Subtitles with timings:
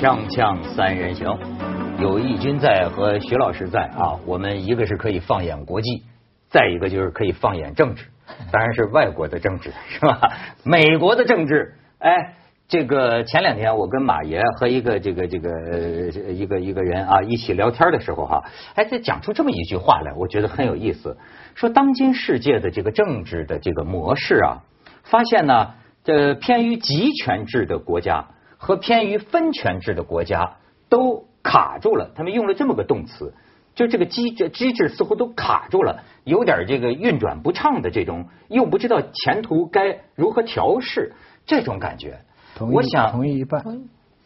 [0.00, 1.38] 锵锵三人行，
[1.98, 6.04] 有义军在和徐老师在啊，我们一个是可以放眼国际，
[6.48, 8.06] 再一个就是可以放眼政治，
[8.50, 10.18] 当然是外国的政治是吧？
[10.64, 12.32] 美国的政治，哎，
[12.66, 15.50] 这个前两天我跟马爷和一个这个这个
[16.32, 18.42] 一个一个人啊一起聊天的时候哈，
[18.76, 21.18] 哎，他讲出这么一句话来，我觉得很有意思，
[21.54, 24.62] 说当今世界的这个政治的这个模式啊，
[25.04, 25.74] 发现呢，
[26.04, 28.28] 这偏于集权制的国家。
[28.62, 30.58] 和偏于分权制的国家
[30.90, 33.32] 都卡住了，他们用了这么个动词，
[33.74, 41.14] 就这个机这机制似乎都卡住了，有点这个运转不畅的这种，又不知道前途该如何调试
[41.46, 42.20] 这种感觉。
[42.54, 43.64] 同意我想同意一半，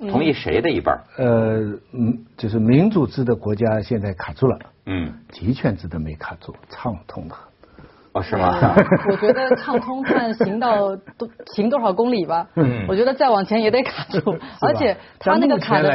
[0.00, 1.05] 同意谁的一半？
[1.16, 7.53] 呃，嗯，就是民主制的国家现在卡住了，嗯，集权制的没卡住，畅通的很。
[8.14, 8.74] 哦，是吗？
[9.10, 12.46] 我觉得畅通看行到多行多少公里吧。
[12.55, 12.86] 嗯。
[12.88, 15.91] 我觉得再往前也得卡住， 而且他那个卡的，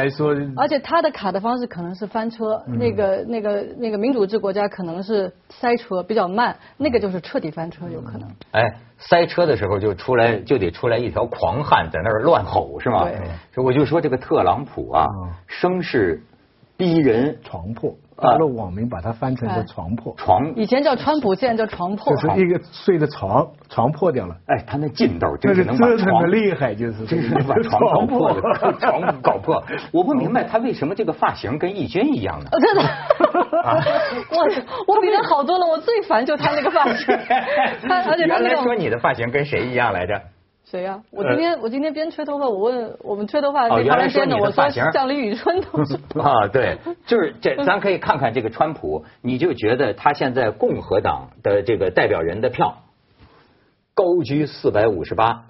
[0.56, 8.28] 而且他的卡的方式可能是翻车，那个那个那个民主制国家可能是塞车比较慢，那个就是彻底翻车有可能。
[8.50, 13.04] 哎，塞车的时候就出来就得出来一条狂汉在那儿乱吼是吗？
[13.08, 13.64] 对。
[13.64, 15.06] 我就说这个特朗普啊，
[15.46, 16.22] 声势
[16.76, 17.94] 逼人，床破。
[18.20, 24.36] 大陆网民把它翻成叫床破，床以前叫川普，现在叫床破，就是一个睡的床，床破掉了。
[24.46, 29.62] 哎，他那劲头真是能把床厉害，就是真是能把床搞破了，床搞破。
[29.92, 32.50] 我不明白他为什么这个发型跟易军一样呢？
[32.60, 32.82] 真的，
[34.30, 37.16] 我我比他好多了，我最烦就他那个发型。
[37.88, 40.20] 他而且他原来说你的发型跟谁一样来着？
[40.70, 41.02] 谁呀？
[41.10, 45.96] 我今天我今天边吹头发，我问我们吹头发那旁边的，我说像李宇春同志。
[46.20, 52.84] 啊，对，就是这，咱可以看看这个川普，你就觉得他现在共和党的这个代表人的票
[53.94, 55.46] 高居四百五十八，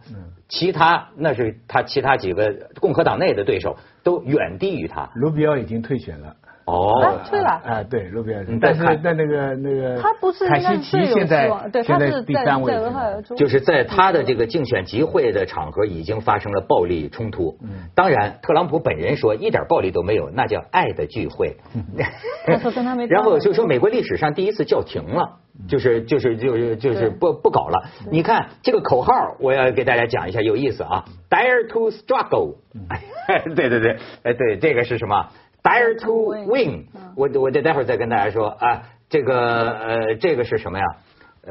[0.48, 5.10] 其他那是他其他几个共和党内的对手都远低于他。
[5.14, 6.34] 卢比奥已经退选了。
[6.70, 11.50] 哦，退了啊，对，路边，但是在那个那个，他不是凯西奇现在
[11.82, 12.72] 现在第三位，
[13.36, 17.58] 就是在他的这个竞选集会的场合已经发生了暴力冲突。
[17.94, 21.56] 当然，特朗普本人说一点暴力都没有，那叫爱的聚会。
[23.08, 25.38] 然后就说美国历史上第一次叫停了，
[25.68, 27.90] 就是就是就是就是不不搞了。
[28.10, 32.56] 你看这个口号，我要给大家讲一下，有意思啊，Dare to struggle。
[33.56, 35.28] 对对对，哎对，这个是什么
[35.62, 40.84] ？Dare to win，我我得待会儿再跟大家说啊，这个呃这个是什么呀？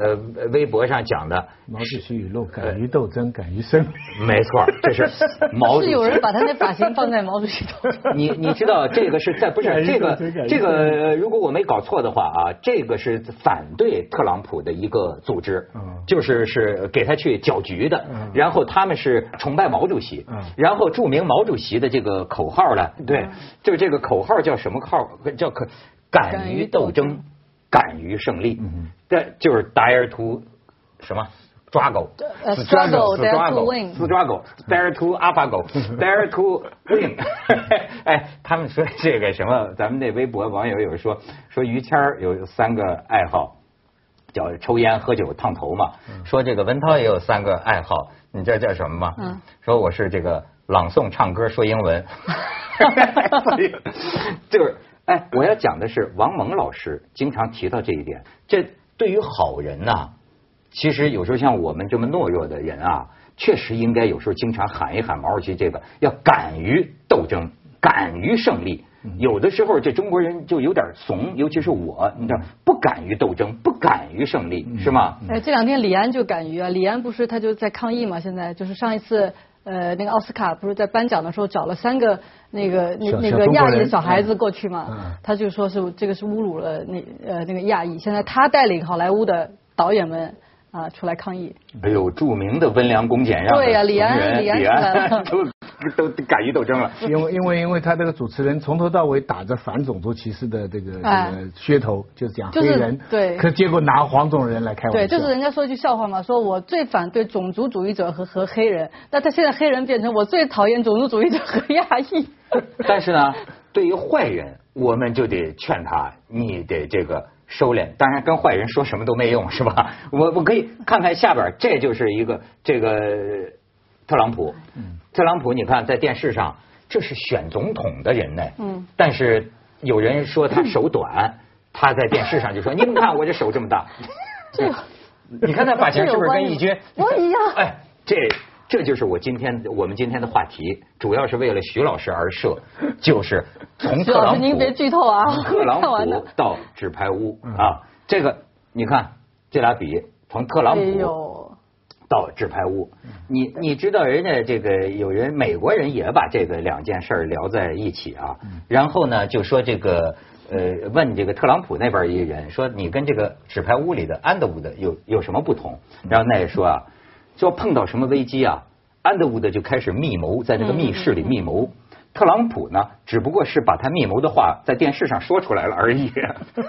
[0.00, 0.16] 呃，
[0.52, 3.88] 微博上讲的毛主席语录：敢于斗争，敢于胜利。
[4.26, 5.06] 没错，这是
[5.52, 5.82] 毛。
[5.82, 8.00] 是有人把他那发型放在毛主席头上。
[8.16, 10.16] 你你知道这个是在不是这个
[10.48, 11.14] 这个？
[11.16, 15.68] 如果我没搞错的话啊，这个是反对特朗普的一个组织，
[16.06, 18.04] 就是是给他去搅局的。
[18.32, 20.24] 然后他们是崇拜毛主席，
[20.56, 23.28] 然后著名毛主席的这个口号呢，对，
[23.62, 25.08] 就这个口号叫什么号？
[25.36, 25.66] 叫可
[26.10, 27.20] 敢于斗争。
[27.70, 28.60] 敢于胜利，
[29.08, 30.42] 这就是 dare to
[31.00, 31.26] 什么
[31.70, 37.16] struggle，struggle，dare to win，struggle，dare to alphago，dare to win。
[38.04, 43.56] 哎，他们说这个什么，咱们那微博网友有说说于谦有三个爱好，
[44.32, 45.92] 叫抽烟、喝酒、烫头嘛。
[46.24, 49.14] 说这个文涛也有三个爱好，你知道叫什么吗？
[49.18, 49.40] 嗯。
[49.60, 52.04] 说我是这个朗诵、唱歌、说英文。
[54.50, 54.76] 就是。
[55.10, 58.22] 哎，我要讲的是王蒙老师经常提到这一点。
[58.46, 58.64] 这
[58.96, 60.10] 对于好人呐，
[60.70, 67.50] 其实有时候像我们这么懦弱的人啊，确实应该有时候经常喊一喊毛主席这个，要敢于斗争，
[67.80, 68.84] 敢于胜利。
[69.18, 75.18] 有的时候这中国人就有点怂，尤其是我，你知道，不敢于斗争，不敢于胜利，是吗？
[75.28, 78.20] 哎，这两天李安就敢于啊，李安不是他就在抗议嘛？
[78.20, 79.34] 现在就是上一次。
[79.64, 82.18] 呃，那个奥斯卡不是在颁奖的时候找了三个
[82.50, 85.14] 那个那那个亚裔的小孩子过去嘛？
[85.22, 87.98] 他就说是这个是侮辱了那呃那个亚裔。
[87.98, 90.34] 现在他带领好莱坞的导演们
[90.70, 91.54] 啊出来抗议。
[91.82, 95.44] 哎呦，著名的温良恭俭让对呀，李安李安都
[95.96, 96.90] 都敢于斗争了。
[97.02, 104.98] 因为因为因为他这个主持人从头到尾打着反种族歧视的这个这个噱头，就是讲黑人，对，可结果拿黄种人来开玩笑。
[104.98, 112.26] 对，就是人家说一句笑话嘛，说我最反对种族主义者和和黑人，那他现在黑人变成我最讨厌种族主义者和亚裔。
[112.86, 113.32] 但是呢，
[113.72, 117.26] 对于坏人，我们就得劝他，你得这个。
[117.52, 119.96] 收敛，当然跟坏人说什么都没用，是吧？
[120.12, 122.90] 我我可以看看下边，这就是一个这个
[124.10, 124.52] 特朗普。
[125.12, 126.56] 特朗普，你看在电视上，
[126.88, 128.42] 这是选总统的人呢。
[128.58, 128.88] 嗯。
[128.96, 129.52] 但是
[129.82, 131.38] 有人说他手短，
[131.72, 133.86] 他在电视上就说：“你们看我这手这么大。
[134.52, 134.68] ”这，
[135.46, 136.76] 你看他发型是不是跟义军？
[136.96, 137.40] 我一样。
[137.54, 138.16] 哎，这
[138.68, 142.58] 这就是我今天我们今天的话题，主要是为了徐老师而设，
[143.00, 143.44] 就是
[143.78, 147.78] 从特朗普您别剧透啊，特朗普到纸牌屋啊，
[148.08, 148.38] 这个
[148.72, 149.12] 你看
[149.52, 151.39] 这俩比，从特朗普
[152.10, 152.90] 到纸牌屋，
[153.28, 158.36] 你你知道人家这个有人美国人也把这个两件事聊在一起啊，
[158.68, 160.16] 然后呢就说这个
[160.50, 165.78] 呃问这个特朗普那边一个人说你跟这个纸牌屋里的安德伍德有有什么不同？
[166.08, 166.82] 然后那也说啊。
[167.36, 168.64] 就碰到什么危机啊？
[169.00, 171.70] 安德伍德就开始密谋，在那个密室里密谋。
[172.12, 176.10] 特朗普呢，只不过是把他密谋的话在电视上说出来了而已。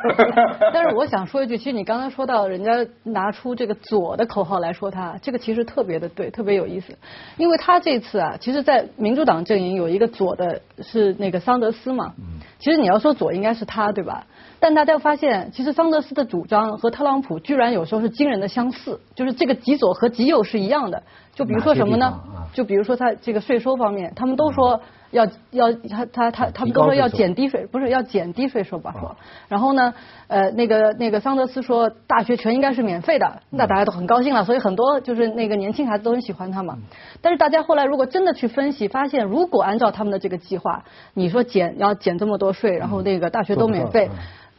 [0.74, 6.96] 但是我想说一句，其实你刚才说到人家拿出这个左的口号来说他，这个其实特别的对，特别有意思。
[7.38, 12.14] 因为他这次啊，其实，在民主党阵营有一个左的是那个桑德斯嘛。
[12.60, 14.26] 其实你要说左，应该是他，对吧？
[14.60, 21.02] 但大家发现，其实桑德斯的主张和特朗普居然有时候是惊人的相似，就是这个极左和极右是一样的。
[21.34, 22.20] 就比如说什么呢？
[22.54, 24.82] 就比如说他这个税收方面，他们都说
[25.12, 28.94] 要要他他他他们都说要减低税，不是要减低税收吧？
[29.00, 29.16] 说。
[29.48, 29.94] 然后呢，
[30.28, 36.78] 呃，那个那个桑德斯说大学全应该是免费的，那大家都很高兴了，所以很多就是那个年轻孩子都很喜欢他嘛。
[37.22, 40.84] 但是大家后来如果真的去分析，发现如果按照他们的这个计划，
[41.14, 44.10] 你说减要减这么多税，然后那个大学都免费。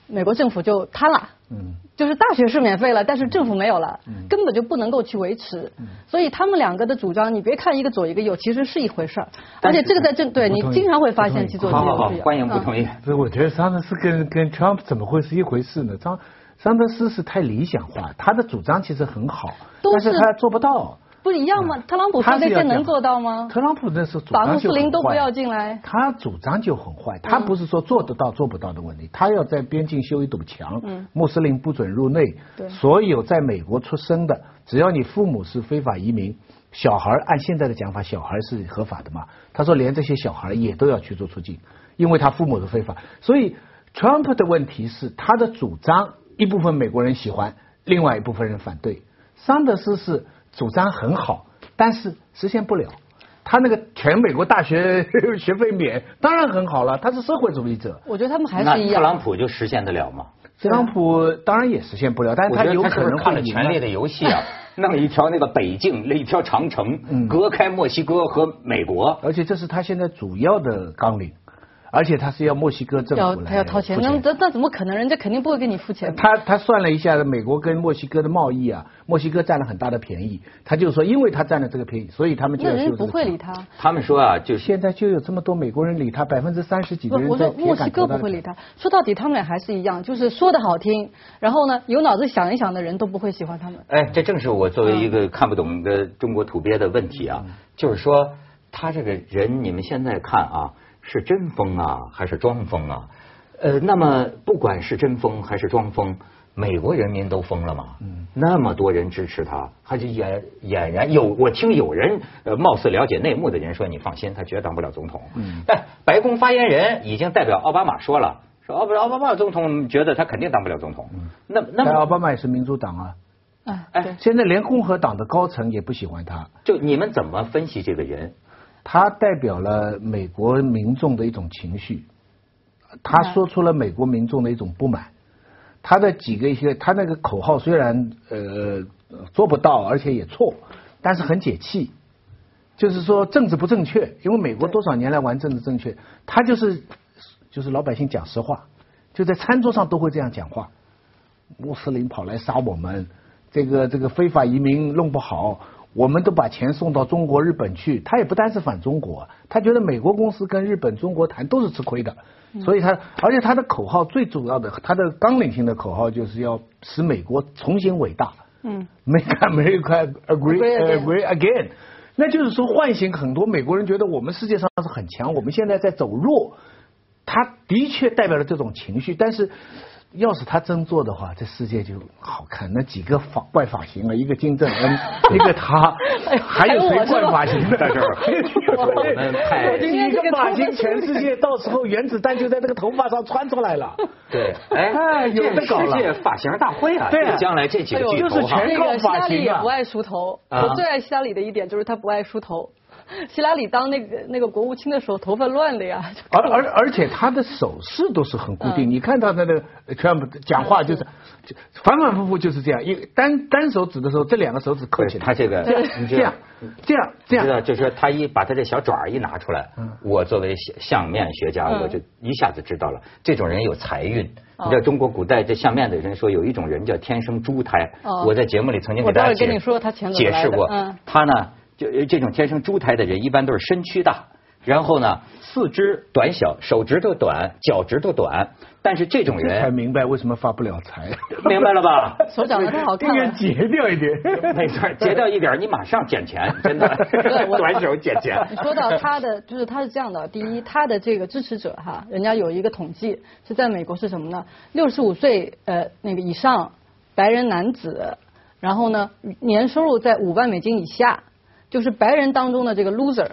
[0.09, 5.71] 美国政府就瘫了，嗯，就是大学是免费了，但是政府没有了，根本就不能够去维持。
[6.07, 9.29] 所以他们两个的主张，你别看一个左一个右，其实是一回事儿。
[9.61, 12.89] 而且这个在政对你经常会发现极左极右是欢迎不同意。
[13.05, 15.99] 所以我觉得桑德斯跟跟 Trump 怎么会是一回事呢？
[16.01, 16.19] 桑
[16.59, 19.53] 桑德斯是太理想化，他的主张其实很好，
[19.83, 20.99] 但是他做不到。
[21.23, 21.79] 不一样吗？
[21.87, 23.49] 特朗普说那些能做到吗？
[23.49, 25.81] 特朗普那是把穆斯林都不要进来。
[25.83, 30.83] 他主张就很坏，他不是说做得到做不到的问题，他要在边境修一堵墙，
[31.13, 32.35] 穆斯林不准入内。
[32.69, 36.37] 所有在美国出生的，只要你父母是非法移民，
[36.73, 39.27] 小孩按现在的讲法，小孩是合法的嘛？
[39.53, 41.61] 他说连这些小孩也都要去做出境，
[41.97, 42.97] 因为他父母是非法。
[43.21, 43.55] 所以
[43.95, 47.55] Trump 的问题是他的主张一部分美国人喜欢，
[47.85, 49.03] 另外一部分人反对。
[49.37, 50.27] 桑德斯是。
[50.53, 51.47] 主张很好，
[51.77, 52.89] 但是实现不了。
[53.45, 55.07] 他那个全美国大学
[55.39, 56.97] 学费免，当然很好了。
[56.99, 58.01] 他是社会主义者。
[58.07, 59.03] 我觉得他们还是一样。
[59.03, 60.27] 特朗普就实现得了吗？
[60.61, 64.43] 特朗普当然也实现不了，但是他有可能看了《权力的游戏》啊，
[64.77, 71.33] 弄一条那个北境，那一条长城，隔开墨西哥和美国，而且这是他现在主要的纲领。
[71.93, 74.97] 而且他是要墨西哥政府来他要掏钱，那那那怎么可能？
[74.97, 76.17] 人家肯定不会给你付钱。
[76.17, 80.41] 他他算了一下，美国跟墨西哥的贸易啊，墨西哥占了很大的便宜。
[80.65, 82.77] 他就说，因为他占了这个便宜，所以他们就要修。
[82.79, 83.53] 那人不会理他。
[83.77, 88.57] 他们说啊，就现在就有这么多美国人理他，百分之三十几的人在墨西哥不会理他。
[88.79, 91.11] 说到底，他们俩还是一样，就是说的好听，
[91.41, 93.81] 然后呢，有脑子想一想的人都不会喜欢他们。
[93.89, 97.45] 哎，这正是我作为一个看不懂的中国土鳖的问题啊，
[97.77, 98.33] 就是说
[98.71, 100.73] 他这个人，你们现在看啊。
[101.03, 103.09] 是真疯啊，还是装疯啊？
[103.61, 106.17] 呃，那么不管是真疯还是装疯，
[106.55, 107.97] 美国人民都疯了吗？
[108.01, 111.25] 嗯，那么多人支持他，他就俨俨然有。
[111.25, 115.23] 我听有人呃，貌似了解内幕的人说，你放心，他绝当不了总统。
[115.37, 121.09] 嗯，但白宫发言人已经代表奥巴马说了，说奥巴奥巴马总统觉得他肯定当不了总统。
[121.15, 123.15] 嗯那那么奥巴马也是民主党啊。
[123.93, 126.49] 哎，现在连共和党的高层也不喜欢他。
[126.65, 128.35] 就你们怎么分析这个人？
[128.85, 132.05] 他代表了美国民众的一种情绪，
[133.03, 135.07] 他说出了美国民众的一种不满。
[135.83, 138.85] 他的几个一些，他那个口号虽然呃
[139.33, 140.55] 做不到，而且也错，
[141.01, 141.91] 但是很解气。
[142.77, 146.83] 就是说政治不正确，因为美国多少年来玩政治正确，他就是
[147.51, 148.65] 就是老百姓讲实话，
[149.13, 150.71] 就在餐桌上都会这样讲话。
[151.59, 153.07] 穆斯林跑来杀我们，
[153.51, 155.61] 这个这个非法移民弄不好。
[155.95, 162.17] 我们都把钱送到中国、日本去，他也不单是反中国，他觉得美国公司跟日本、中国谈都是吃亏的，
[162.65, 168.33] 所以他，而且他的口号最主要的，他的纲领性的口号就是要使美国重新伟大。
[168.63, 171.69] 嗯，Make America agree agree again，
[172.17, 176.57] 那就是说唤醒很多美国人，觉得我们世界上是很强，我们现在在走弱。
[177.27, 179.51] 他的确代表了这种情绪，但是。
[180.15, 182.71] 要是他真做的话，这世界就好看。
[182.73, 184.99] 那几个发怪发型啊，一个金正恩，
[185.35, 185.95] 一个他，
[186.47, 188.17] 还有谁怪发型在这儿？
[188.77, 193.95] 我们太一个发型，全世界到时候原子弹就在那个头发上穿出来了。
[194.31, 195.97] 对，哎，有的搞了。
[195.97, 197.09] 世界发型大会啊！
[197.11, 199.61] 对，将来这几个就是全靠发型啊。
[199.63, 202.69] 不爱梳头，我最爱希拉里的一点就是他不爱梳头。
[203.29, 206.13] 希拉里当那个那个国务卿的时候，头发乱的呀。
[206.31, 211.07] 而而而且他的手势都是很固定，你看他的那个全部讲话就是
[211.83, 215.25] 反反复复就是这样，一单单手指的时候，这两个手指扣起来。
[215.25, 215.63] 他这个
[216.09, 216.35] 这样
[216.83, 219.71] 这样这样就是说他一把他这小爪一拿出来，
[220.05, 224.31] 我作为相面学家，我就一下子知道了，这种人有财运。
[224.65, 227.91] 你知道中国古代这相面的人说有一种人叫天生猪胎，
[228.25, 229.47] 我在节目里曾经给大家解
[230.13, 230.69] 解释过，
[231.05, 234.27] 他呢就这种天生猪胎的人一般都是身躯大，
[234.65, 238.51] 然后呢四肢短小，手指头短，脚趾头短。
[238.85, 241.09] 但是这种人才明白为什么发不了财，
[241.49, 242.17] 明白了吧？
[242.35, 244.11] 手长得太好看了， 截掉一点，
[244.57, 246.89] 没错，截掉一点，你马上捡钱，真的，
[247.57, 248.37] 短手捡钱。
[248.51, 254.45] 你说到他的，就是他是这样的，第一，他的这个支持者哈，人家有一个统计是在美国是什么呢？
[254.73, 256.73] 六十五岁呃那个以上
[257.15, 258.19] 白人男子，
[258.59, 261.23] 然后呢年收入在五万美金以下，
[261.73, 263.31] 就是白人当中的这个 loser。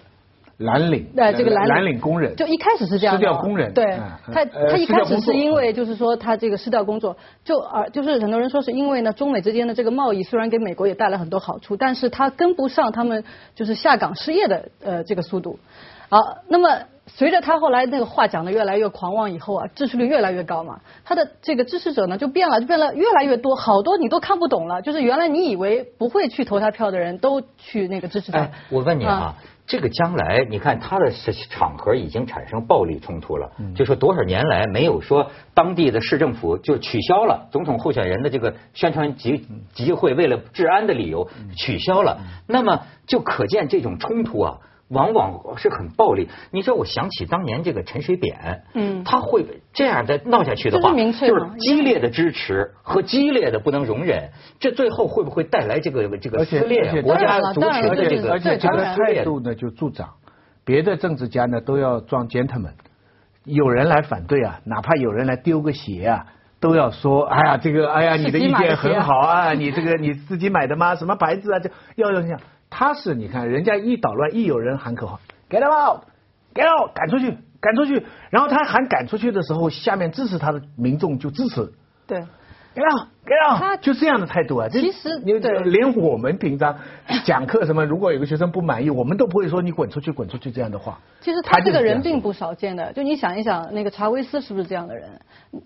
[0.60, 3.98] 蓝领，对这个蓝蓝领工人，就一开始是这样的，失掉工人，对，
[4.32, 13.24] 他他一开始是因为就是说他这个失掉工作，就而就是很多人说是因为呢，中美之间的这个贸易虽然给美国也带来很多好处，但是他跟不上他们
[13.56, 15.58] 就是下岗失业的呃这个速度，
[16.10, 16.70] 好，那么。
[17.12, 24.84] 随着他后来那个话讲的越来越狂妄以后啊，支持率越来越高嘛，他的这个支持者呢就变了，就变了越来越多，好多你都看不懂了。
[24.84, 28.42] 就是原来你以为不会去投他票的人都去那个支持他。
[28.42, 29.36] 哎，我问你啊，
[29.70, 31.12] 这个将来你看他的
[31.52, 44.58] 场合已经产生暴力冲突了，就说多少年来没有说当地的市政府就取消了总统候选人的这个宣传集集会，为了治安的理由取消了，那么就可见这种冲突啊。
[44.90, 46.28] 往往是很暴力。
[46.52, 60.10] 你说，我想起当年这个陈水扁，嗯，他会这样的闹下去的话，就是激烈的支持和激烈的不能容忍，这最后会不会带来这个这个撕裂国家族群的这个而且他的态度呢就助长，
[60.66, 62.74] 别的政治家呢都要装 gentleman，
[63.44, 66.26] 有人来反对啊，哪怕有人来丢个鞋啊，
[66.60, 70.96] 都要说，哎呀，这个，哎呀，你的意见很好啊，你这个你自己买的吗？
[70.96, 71.60] 什么牌子啊？
[71.60, 72.40] 这要要想。
[72.80, 75.20] 他是你看，人家一捣乱，一有人喊口号
[75.50, 78.06] ，get out，get out，赶出去，赶出去。
[78.30, 81.74] 然后他喊赶出去的时候，下面支持他的民众就支持。
[82.08, 82.20] 对
[82.74, 84.70] ，get out，get out，他就这样的态度啊。
[84.70, 86.78] 其实，连我们平常
[87.26, 91.02] 讲课什么，如果有个学生不满意，我们都不会说你滚出去，滚出去这样的话。
[91.20, 95.20] 其实他这个人并不少见的，就你想一想，那个查韦斯是不是这样的人？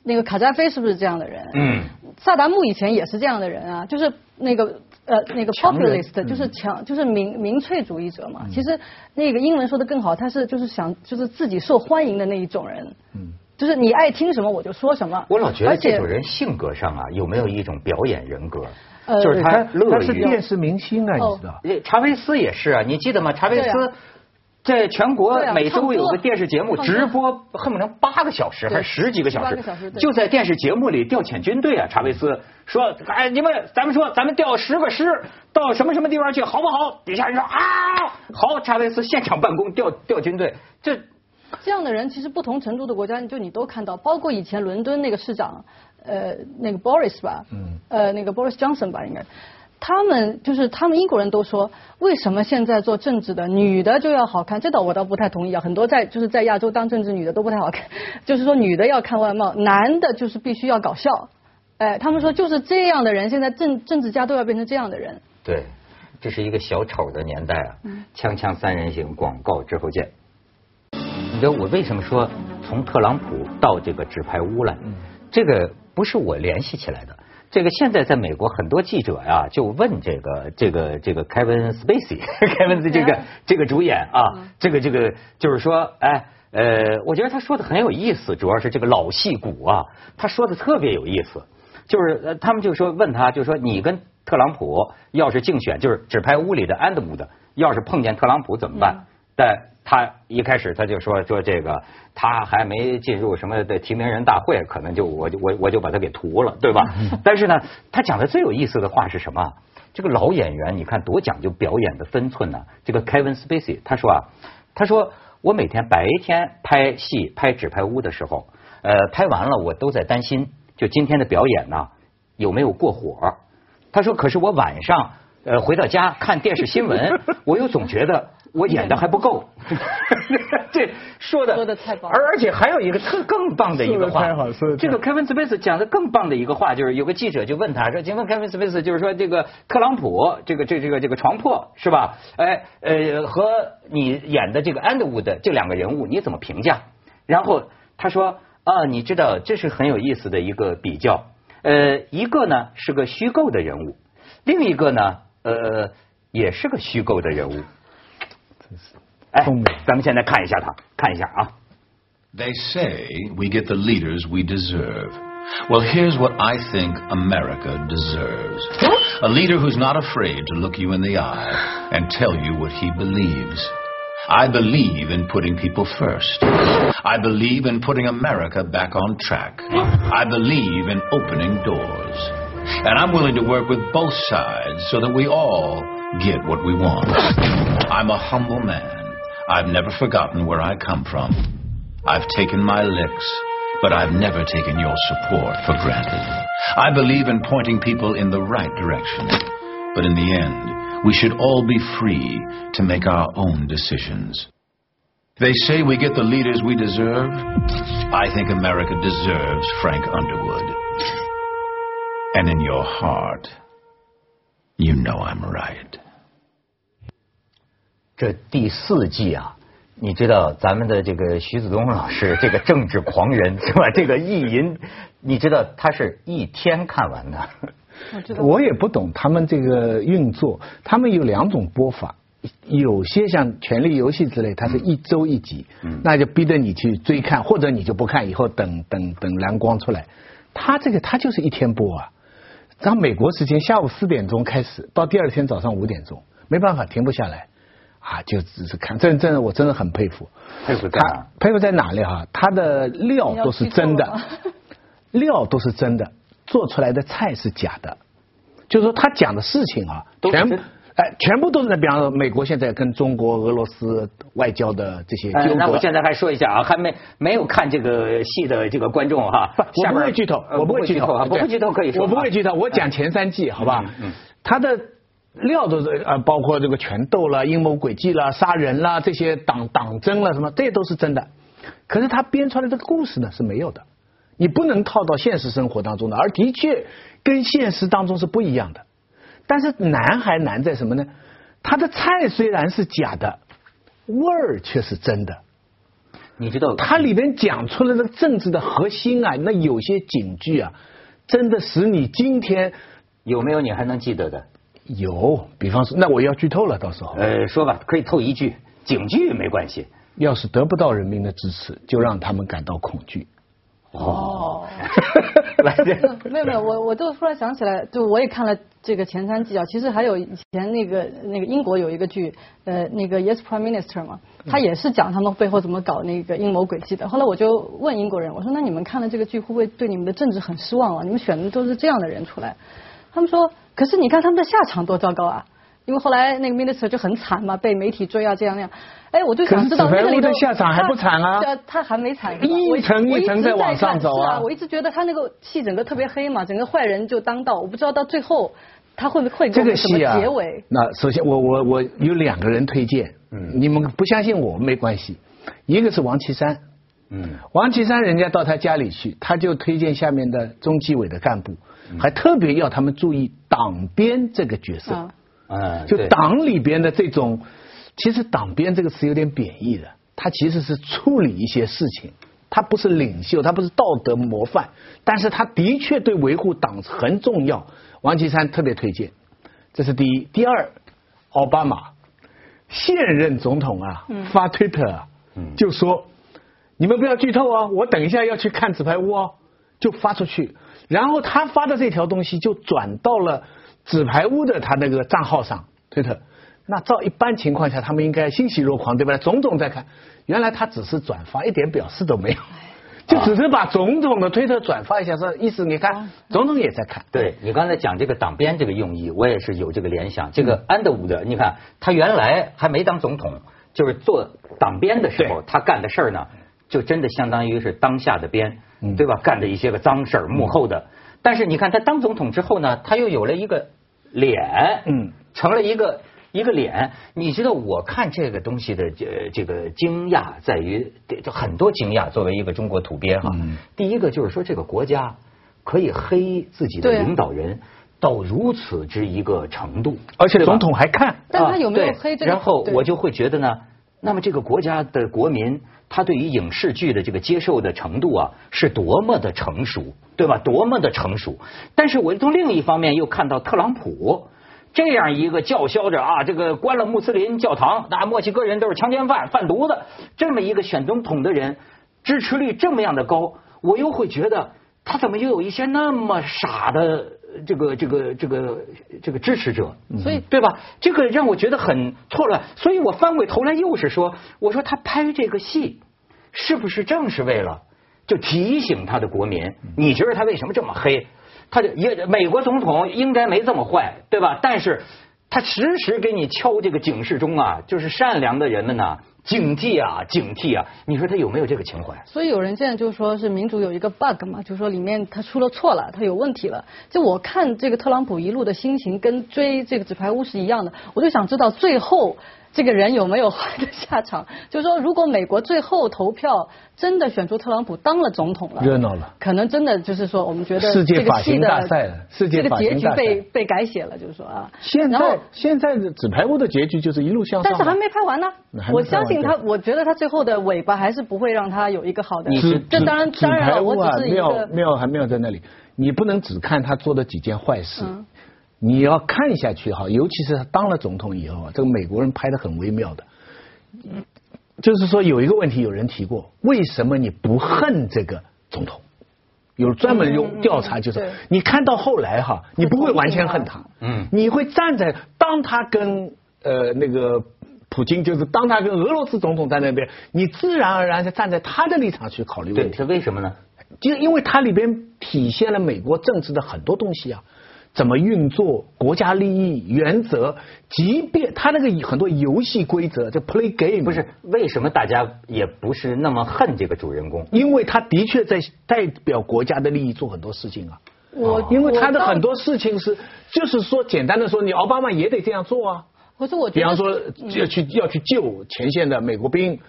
[0.03, 1.47] 那个卡扎菲是不是这样的人？
[1.53, 1.83] 嗯。
[2.17, 4.81] 萨达姆以前也是这样的人啊，就是那个。
[5.05, 8.45] 呃，那个 populist 就是强，就是民民粹主义者嘛。
[8.49, 8.79] 其实
[9.13, 12.95] 那个英文说的更好，他是就是想就是自己受欢迎的那一种人。
[13.13, 15.25] 嗯，就是你爱听什么我就说什么。
[15.29, 18.61] 我老觉得这种人性格上啊，有没有一种表演人格？
[19.21, 19.91] 就是他乐于。
[19.91, 21.59] 他是电视明星啊，你知道？
[21.83, 23.33] 查韦斯也是啊，你记得吗？
[23.33, 23.91] 查韦斯。
[24.63, 31.85] 在全国每周有个电视节目直播，恨不能八个小时还是十几个小时，就在电视节目里调遣军队啊！
[31.89, 35.05] 查韦斯说：“哎，你们，咱们说，咱们调十个师
[35.51, 37.57] 到什么什么地方去，好不好？”底下人说：“啊，
[38.33, 40.53] 好！”查韦斯现场办公，调调军队。
[40.81, 40.97] 这
[41.61, 45.61] 这样的人，其实不同程度的国家，就你都看到，包括以前伦敦那个市长，
[46.05, 49.25] 呃，那个 Boris 吧，嗯，呃，那个 Boris Johnson 吧，应该。
[49.85, 54.61] 他们就是他们英国人都说，为什么现在做政治的女的就要好看？
[54.61, 55.59] 这倒我倒不太同意啊。
[55.59, 57.83] 很多在就是在亚洲当政治女的都不太好看，
[58.23, 61.27] 就是说女的要看外貌，男的就是必须要搞笑。
[61.79, 65.21] 哎，他们说就是这样的人，现在政政治家都要变成这样的人。
[65.43, 65.65] 对，
[66.21, 67.75] 这是一个小丑的年代啊！
[68.15, 70.11] 锵锵三人行，广告之后见。
[70.93, 72.29] 你知道我为什么说
[72.65, 74.77] 从特朗普到这个纸牌屋来？
[75.29, 77.17] 这个不是我联系起来的。
[77.53, 89.85] 这个现在在美国很多记者呀，就问这个这个这个 Kevin Spacey，Kevin 的这个这个主演啊，这个这个就是说，哎呃，我觉得他说的很有意思，主要是这个老戏骨啊，
[90.17, 91.43] 他说的特别有意思，
[91.87, 99.05] 就是他们就说问他，就说你跟特朗普要是竞选，就是只拍屋里的安德伍的，要是碰见特朗普怎么办？
[99.35, 101.83] 但他一开始他就说说这个，
[102.15, 106.83] 他还没进入什么的提名人大会，可能就我就我我就把他给屠了，对吧？
[107.23, 107.59] 但是呢，
[107.91, 109.53] 他讲的最有意思的话是什么？
[109.93, 112.63] 这个老演员，你看多讲究表演的分寸呢。
[112.83, 114.19] 这个 Kevin Spacey 他说啊，
[114.73, 115.11] 他说
[115.41, 118.47] 我每天白天拍戏拍纸牌屋的时候，
[118.81, 121.89] 呃，拍完了我都在担心，就今天的表演呢
[122.37, 123.35] 有没有过火。
[123.91, 125.11] 他说，可是我晚上
[125.45, 129.43] 呃，回到家看电视新闻， 我又总觉得我演的还不够。
[130.71, 134.25] 这说的说的太棒，而而且还有一个特更棒的一个话，
[134.77, 142.17] 这个 Kevin Space 讲的更棒的一个话，就是有个记者就问他说：“请问 Kevin Space 就是说这个特朗普这个这这个这个床破是吧？
[142.37, 143.43] 哎呃和
[143.91, 146.83] 你演的这个 Underwood 这两个人物你怎么评价？”
[147.27, 147.63] 然后
[147.97, 151.25] 他说：“啊，你知道这是很有意思的一个比较，
[151.63, 153.97] 呃，一个呢是个虚构的人物，
[154.45, 155.90] 另一个呢呃
[156.30, 157.62] 也是个虚构的人物。”
[159.32, 159.44] 哎，
[159.86, 161.48] 咱们现在看一下他，看一下啊。
[162.36, 165.12] They say we get the leaders we deserve.
[165.70, 168.62] Well, here's what I think America deserves.
[169.22, 172.70] A leader who's not afraid to look you in the eye and tell you what
[172.72, 173.66] he believes.
[174.28, 176.42] I believe in putting people first.
[176.42, 179.62] I believe in putting America back on track.
[179.62, 182.18] I believe in opening doors.
[182.65, 185.81] And I'm willing to work with both sides so that we all
[186.23, 187.09] get what we want.
[187.91, 189.15] I'm a humble man.
[189.49, 191.31] I've never forgotten where I come from.
[192.05, 193.27] I've taken my licks,
[193.81, 196.23] but I've never taken your support for granted.
[196.75, 199.27] I believe in pointing people in the right direction,
[199.95, 202.39] but in the end, we should all be free
[202.75, 204.47] to make our own decisions.
[205.39, 207.31] They say we get the leaders we deserve.
[208.13, 210.82] I think America deserves Frank Underwood.
[212.35, 213.47] And in your heart,
[214.77, 215.99] you know I'm right.
[218.17, 219.55] 这第四季啊，
[219.93, 223.91] 你知道咱们的这个徐子东老师这个政治狂人是吧？
[223.93, 224.79] 这个意淫，
[225.19, 227.49] 你知道他是一天看完的。
[228.39, 232.15] 我也不懂他们这个运作，他们有两种播法，
[232.65, 235.67] 有些像《权力游戏》之类，它是一周一集，
[236.03, 240.07] 那就逼着你去追看，或者你就不看，以后等等等蓝光出来。
[240.55, 242.11] 他这个他就是一天播啊，
[242.83, 247.47] 咱美国时间下午四点钟开始，到第二天早上五点钟，没办法停不下来。
[247.99, 250.27] 啊，就只是看，这真的我真的很佩服。
[250.65, 251.27] 佩服在哪？
[251.39, 252.27] 佩服在哪里哈？
[252.33, 254.19] 他的料都是真的，
[255.11, 256.11] 料都是真的，
[256.45, 257.97] 做出来的菜是假的。
[258.67, 260.57] 就是说他讲的事情啊，全部
[260.95, 265.55] 哎，全部都是在，比方说美国现在跟中国、俄罗斯外交的这些纠葛。
[265.55, 273.83] 那我现在还说一下啊，还没没有看这个戏的这个观众哈，我不会剧透，我不会剧透，我不会剧透可以说，我不会剧透，我讲前三季好吧？
[274.01, 274.11] 嗯，
[274.43, 274.79] 他的。
[275.35, 281.29] 料都是啊，包括这个权斗了、阴谋诡计了、杀人了这些党党争了什么，这些都是真的。
[281.87, 283.81] 可是他编出来的故事呢是没有的，
[284.37, 286.85] 你不能套到现实生活当中的，而的确
[287.23, 288.81] 跟现实当中是不一样的。
[289.47, 291.05] 但是难还难在什么呢？
[291.61, 293.39] 他的菜虽然是假的，
[294.05, 295.37] 味儿却是真的。
[296.35, 300.73] 你知道，它里边讲出来的政治的核心啊，那有些警句啊，
[301.27, 302.73] 真的使你今天
[303.23, 304.45] 有没有你还能记得的？
[304.85, 307.13] 有，比方说，那我要剧透了，到时候。
[307.13, 309.87] 呃，说吧，可以透一句，警句没关系。
[310.15, 313.27] 要是得不到人民的支持，就让他们感到恐惧。
[313.93, 314.65] 哦，
[316.29, 319.63] 没有没有，我我就突然想起来，就我也看了这个前三季啊。
[319.65, 322.33] 其实还有以前那个那个英国有一个剧，
[322.65, 327.07] 呃，那个 Yes Prime Minister 嘛，他也是讲他们背后怎么搞那个阴谋诡计的。
[327.07, 331.03] 后来我就问英国人，我说那你们看了这个剧，会不会对你们的政治很失望啊？
[331.03, 332.55] 你们选的都是这样的人出来？
[333.13, 333.51] 他们说。
[333.75, 335.45] 可是你看他们的下场多糟糕啊！
[335.85, 338.69] 因为后来那个 minister 就很惨嘛，被媒体追啊，这样那样。
[339.11, 341.41] 哎，我就想知道那个里的下场还不惨啊？
[341.67, 344.39] 他还没惨，一层一层在往上走啊！
[344.39, 347.59] 我一直觉得他那个戏整个特别黑嘛，整个坏人就当道。
[347.59, 348.53] 我不知道到最后
[348.95, 350.19] 他会不会这个戏啊？
[350.19, 355.17] 结尾那首先我我我有两个人推荐，嗯，你们不相信我没关系。
[355.65, 356.57] 一个是王岐山，
[357.09, 361.55] 嗯，王岐山人家到他家里去，他就推荐下面的中纪委的干部。
[361.99, 365.09] 还特别要他们注意党鞭这个角色，
[365.47, 367.41] 啊，就党里边的这种，
[367.97, 372.11] 其实党鞭这个词有点贬义的，他其实是处理一些事情，
[372.49, 374.69] 他不是领袖，他不是道德模范，
[375.03, 377.67] 但是他的确对维护党很重要。
[378.01, 379.11] 王岐山特别推荐，
[379.73, 380.27] 这是第一。
[380.33, 380.71] 第二，
[381.31, 381.91] 奥巴马
[382.69, 385.07] 现任总统啊，发推特啊，
[385.55, 386.07] 就说
[386.77, 389.31] 你们不要剧透啊，我等一下要去看纸牌屋哦，
[389.79, 390.55] 就发出去。
[390.89, 393.43] 然后他发的这条东西就转到了
[393.85, 396.19] 纸牌屋的他那个账号上，推特。
[396.65, 399.17] 那照一般情况下，他们应该欣喜若狂，对吧？
[399.17, 399.85] 总统在看，
[400.25, 402.37] 原来他只是转发，一点表示都没有，
[403.05, 407.03] 就只是把总统的推特转发一下，说意思你看，总统也在看。
[407.11, 410.31] 对你刚才讲这个党鞭这个用意，我也是有这个联想。
[410.31, 413.41] 这个安德伍德，你看他原来还没当总统，
[413.73, 416.27] 就是做党鞭的时候，他干的事儿呢，
[416.69, 418.59] 就真的相当于是当下的鞭。
[418.97, 419.15] 对吧？
[419.23, 420.87] 干的一些个脏事儿，幕后的。
[421.23, 423.69] 但是你看他当总统之后呢，他又有了一个
[424.11, 426.91] 脸，嗯，成了一个一个脸。
[427.15, 430.93] 你知道我看这个东西的这这个惊讶在于，
[431.25, 432.11] 很多惊讶。
[432.11, 433.31] 作为一个中国土鳖哈，
[433.75, 435.15] 第一个就是说这个国家
[435.63, 437.61] 可以黑自己的领导人
[437.99, 442.15] 到如此之一个程度，而且总统还看，但他有没有黑？
[442.17, 443.61] 然后我就会觉得呢。
[444.05, 450.37] 那么这个国家的国民，他对于影视剧的这个接受的程度啊，是多么的成熟，对吧？
[450.39, 451.39] 多么的成熟。
[451.73, 454.27] 但是我从另一方面又看到特朗普
[454.73, 459.85] 这样一个叫嚣着啊，这个关了穆斯林教堂，那墨西哥人都是强奸犯、贩毒的，
[460.17, 461.55] 这么一个选总统的人，
[462.03, 464.51] 支持率这么样的高，我又会觉得
[464.83, 467.12] 他怎么又有一些那么傻的？
[467.45, 468.57] 这个这个这个
[469.01, 470.59] 这个支持者，所以对吧？
[470.79, 475.81] 这个让我觉得很错乱，所以我翻过头来又是说，我说他拍这个戏
[476.31, 477.61] 是不是正是为了
[478.07, 479.53] 就提醒他的国民？
[479.77, 481.07] 你觉得他为什么这么黑？
[481.49, 484.39] 他就也美国总统应该没这么坏，对吧？
[484.41, 484.81] 但是
[485.29, 488.99] 他时时给你敲这个警示钟啊，就是善良的人们呢。
[489.23, 490.65] 警惕啊，警惕啊！
[490.85, 491.95] 你说他有没有这个情怀？
[492.05, 496.65] 所以有人现在就说是民主有一个 bug 嘛，就是说里面他出了错了，他有问题了。
[496.89, 502.17] 就我看这个特朗普一路的心情跟追这个纸牌屋是一样的，我就想知道最后。
[502.53, 504.25] 这个人有没有坏的下场？
[504.49, 514.51] 就是说，如果美国最后投票真的选出特朗普当了总统了，热闹了，可能真的就是说，我们觉得世界法庭大赛了，世界法庭大赛，这个结局被被改写了，就是说啊。
[514.61, 518.27] 现在现在的纸牌屋的结局就是一路向上，但是还没拍完呢。
[518.71, 522.31] 我相信他，我觉得他最后的尾巴还是不会让他有一个好的。
[522.69, 525.41] 这当然当然了，我只是一个妙还妙在那里，
[525.75, 527.83] 你不能只看他做的几件坏事。
[528.65, 533.03] 你要看下去哈，尤其是他当了总统以后啊，这个美国人拍的很微妙的，
[534.61, 538.79] 就是说有一个问题，有人提过，为什么你不恨这个总统？
[539.57, 547.21] 有专门用调查，就是你看到后来哈，你不会完全恨他，嗯，你会站在当他跟呃那个
[547.67, 552.77] 普京，就是当他跟俄罗斯总统在那边，你自然而然就站在他的立场去考虑问题。
[552.77, 553.33] 这为什么呢？
[553.81, 557.23] 就因为它里边体现了美国政治的很多东西啊。
[557.73, 560.35] 怎么运作国家利益原则？
[560.69, 567.27] 即便他那个很多游戏规则，就 play game，不是为什么大家也不是那么恨这个主人公？
[567.31, 570.79] 因为他的确在代表国家的利益做很多事情啊。
[571.15, 572.97] 我因为他的很多事情是，
[573.31, 575.85] 就是说简单的说，你奥巴马也得这样做啊。
[576.17, 577.01] 可是我比方说
[577.35, 579.59] 要去要去救前线的美国兵。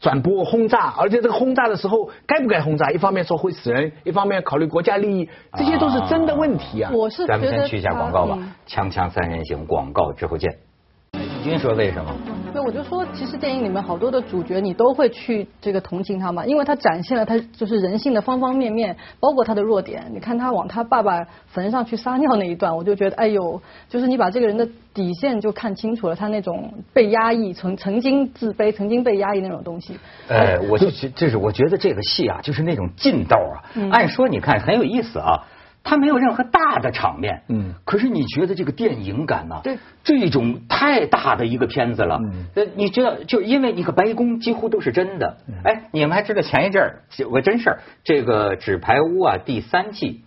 [0.00, 2.90] 转播轰炸，而且这个轰炸的时候该不该轰炸？
[2.90, 6.90] 一方面说会死人，一方面考虑国家利益，这些都是真的问题啊。
[6.92, 10.58] 我是咱们先去一下广告吧，锵锵三人行广告之后见。
[11.42, 12.10] 军说为什么？
[12.54, 20.04] 对，我就说，其实电影里面好多的主角，你都会去这个同情他嘛，因为他展现了他就是人性的方方面面，包括他的弱点。
[20.14, 29.98] 你看他往他爸爸坟上去撒尿那一段，我就觉得，哎呦，就是你把这个人的底线就看清楚了，他那种被压抑、曾曾经自卑、曾经被压抑那种东西。
[30.28, 33.66] 哎，我就就是我觉得这个戏啊，就是那种劲道啊。
[33.90, 35.42] 按说你看很有意思啊。
[35.84, 39.60] 它没有任何大的场面，嗯，可是你觉得这个电影感呢？
[39.62, 42.18] 对，这种太大的一个片子了，
[42.54, 50.22] 呃，你知道，就因为你个白宫几乎都是真的，哎，你们还知道前一阵儿有个真事儿，这个《纸牌屋》啊第三季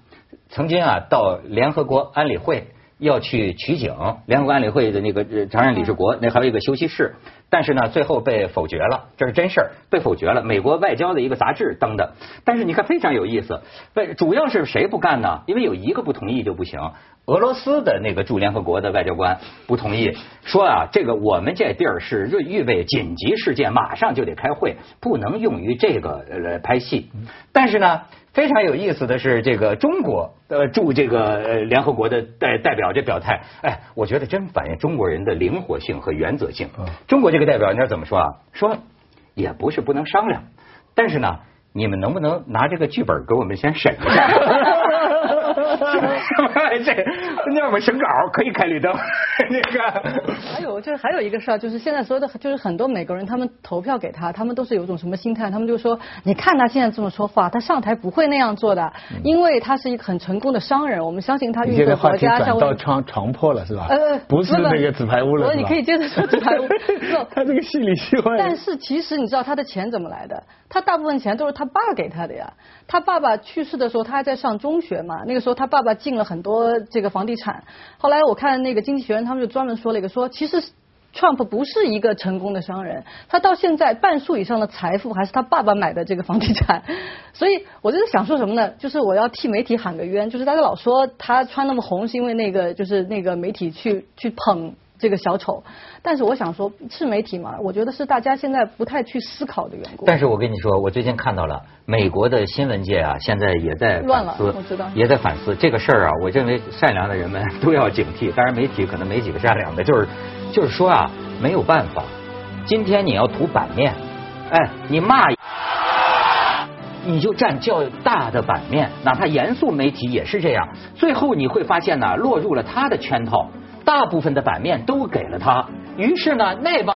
[0.50, 2.68] 曾经啊到联合国安理会
[3.00, 3.96] 要去取景，
[4.28, 7.16] 联合国安理会的那个常任理事国那还有一个休息室。
[7.50, 10.44] 但是呢，最后被否决了，这是真事儿，被否决了。
[10.44, 13.62] 美国外交的一个杂志登的，但是你看非常有意思，
[13.94, 15.44] 为主要是谁不干呢？
[15.48, 16.80] 因为有一个不同意就不行。
[17.26, 27.12] 俄罗斯的那个驻联合国的外交官不同意，说啊，这个我们这地儿是预备紧急事件，马上就得开会，不能用于这个呃拍戏。
[27.54, 28.02] 但是呢。
[28.38, 36.70] 非常有意思的是，这个中国呃驻这个呃联合国的代代表这表态，哎，我觉得真反映中国人的灵活性和原则性。
[37.08, 38.28] 中国这个代表你知道怎么说啊？
[38.54, 38.78] 说
[39.34, 40.44] 也不是不能商量，
[40.94, 41.40] 但是呢，
[41.74, 44.28] 你们能不能拿这个剧本给我们先审一下？
[46.84, 46.94] 这
[47.54, 48.94] 那我们审稿可以开绿灯。
[49.50, 55.50] 那个还有就是还有一个事儿，就是现在所有的就是很多美国人，他们投票给他，他们都是有种什么心态？
[55.52, 58.92] 他们就说，你看他现在这么说话，他上台不会那样做的，
[59.24, 62.40] 因为他是一个很成功的商人，我们相信他运作国家。
[62.40, 63.88] 像到床床破了是吧？
[63.90, 65.54] 呃，不是那个纸牌屋了。
[65.54, 66.68] 你可以接着说纸牌屋。
[67.34, 68.36] 他这个戏里戏外。
[68.38, 70.42] 但是其实你知道他的钱怎么来的？
[70.70, 72.54] 他大部分钱都是他爸给他的呀。
[72.88, 75.24] 他爸爸去世的时候，他还在上中学嘛。
[75.26, 77.64] 那个时候他爸爸进了很多这个房地产。
[77.98, 80.62] 后来我看那个经济学人，他们就专门说了一个，说其实
[81.14, 86.84] Trump 不是一个成功的商人，他到现在半数以上的财富还是他爸爸买的这个房地产，
[87.34, 88.70] 所以我就是想说什么呢？
[88.78, 94.76] 就是我要替媒体喊个冤，就是大家老说他穿那么红是因为那个就是那个媒体去去捧。
[95.00, 95.64] 这个小丑，
[96.02, 97.56] 但是我想说，是媒体嘛？
[97.62, 100.06] 我觉得是大家现在不太去思考的缘故。
[100.06, 106.12] 但是我跟你说，我最近看到了美国的新闻界啊，现在也在乱了，我知道，也在反思这个事儿啊。
[106.24, 110.08] 我认为善良的人们 都要警惕，当然媒体可能没几个善良的，就是
[110.52, 112.04] 就是说啊，没有办法，
[112.66, 113.94] 今天你要图版面，
[114.50, 115.28] 哎，你骂，
[117.06, 123.48] 你就占较大的版面，哪怕严肃媒体也是这样，最后你会发现呢，落入了他的圈套。
[123.88, 126.97] 大部分的版面都给了他，于是呢，那帮。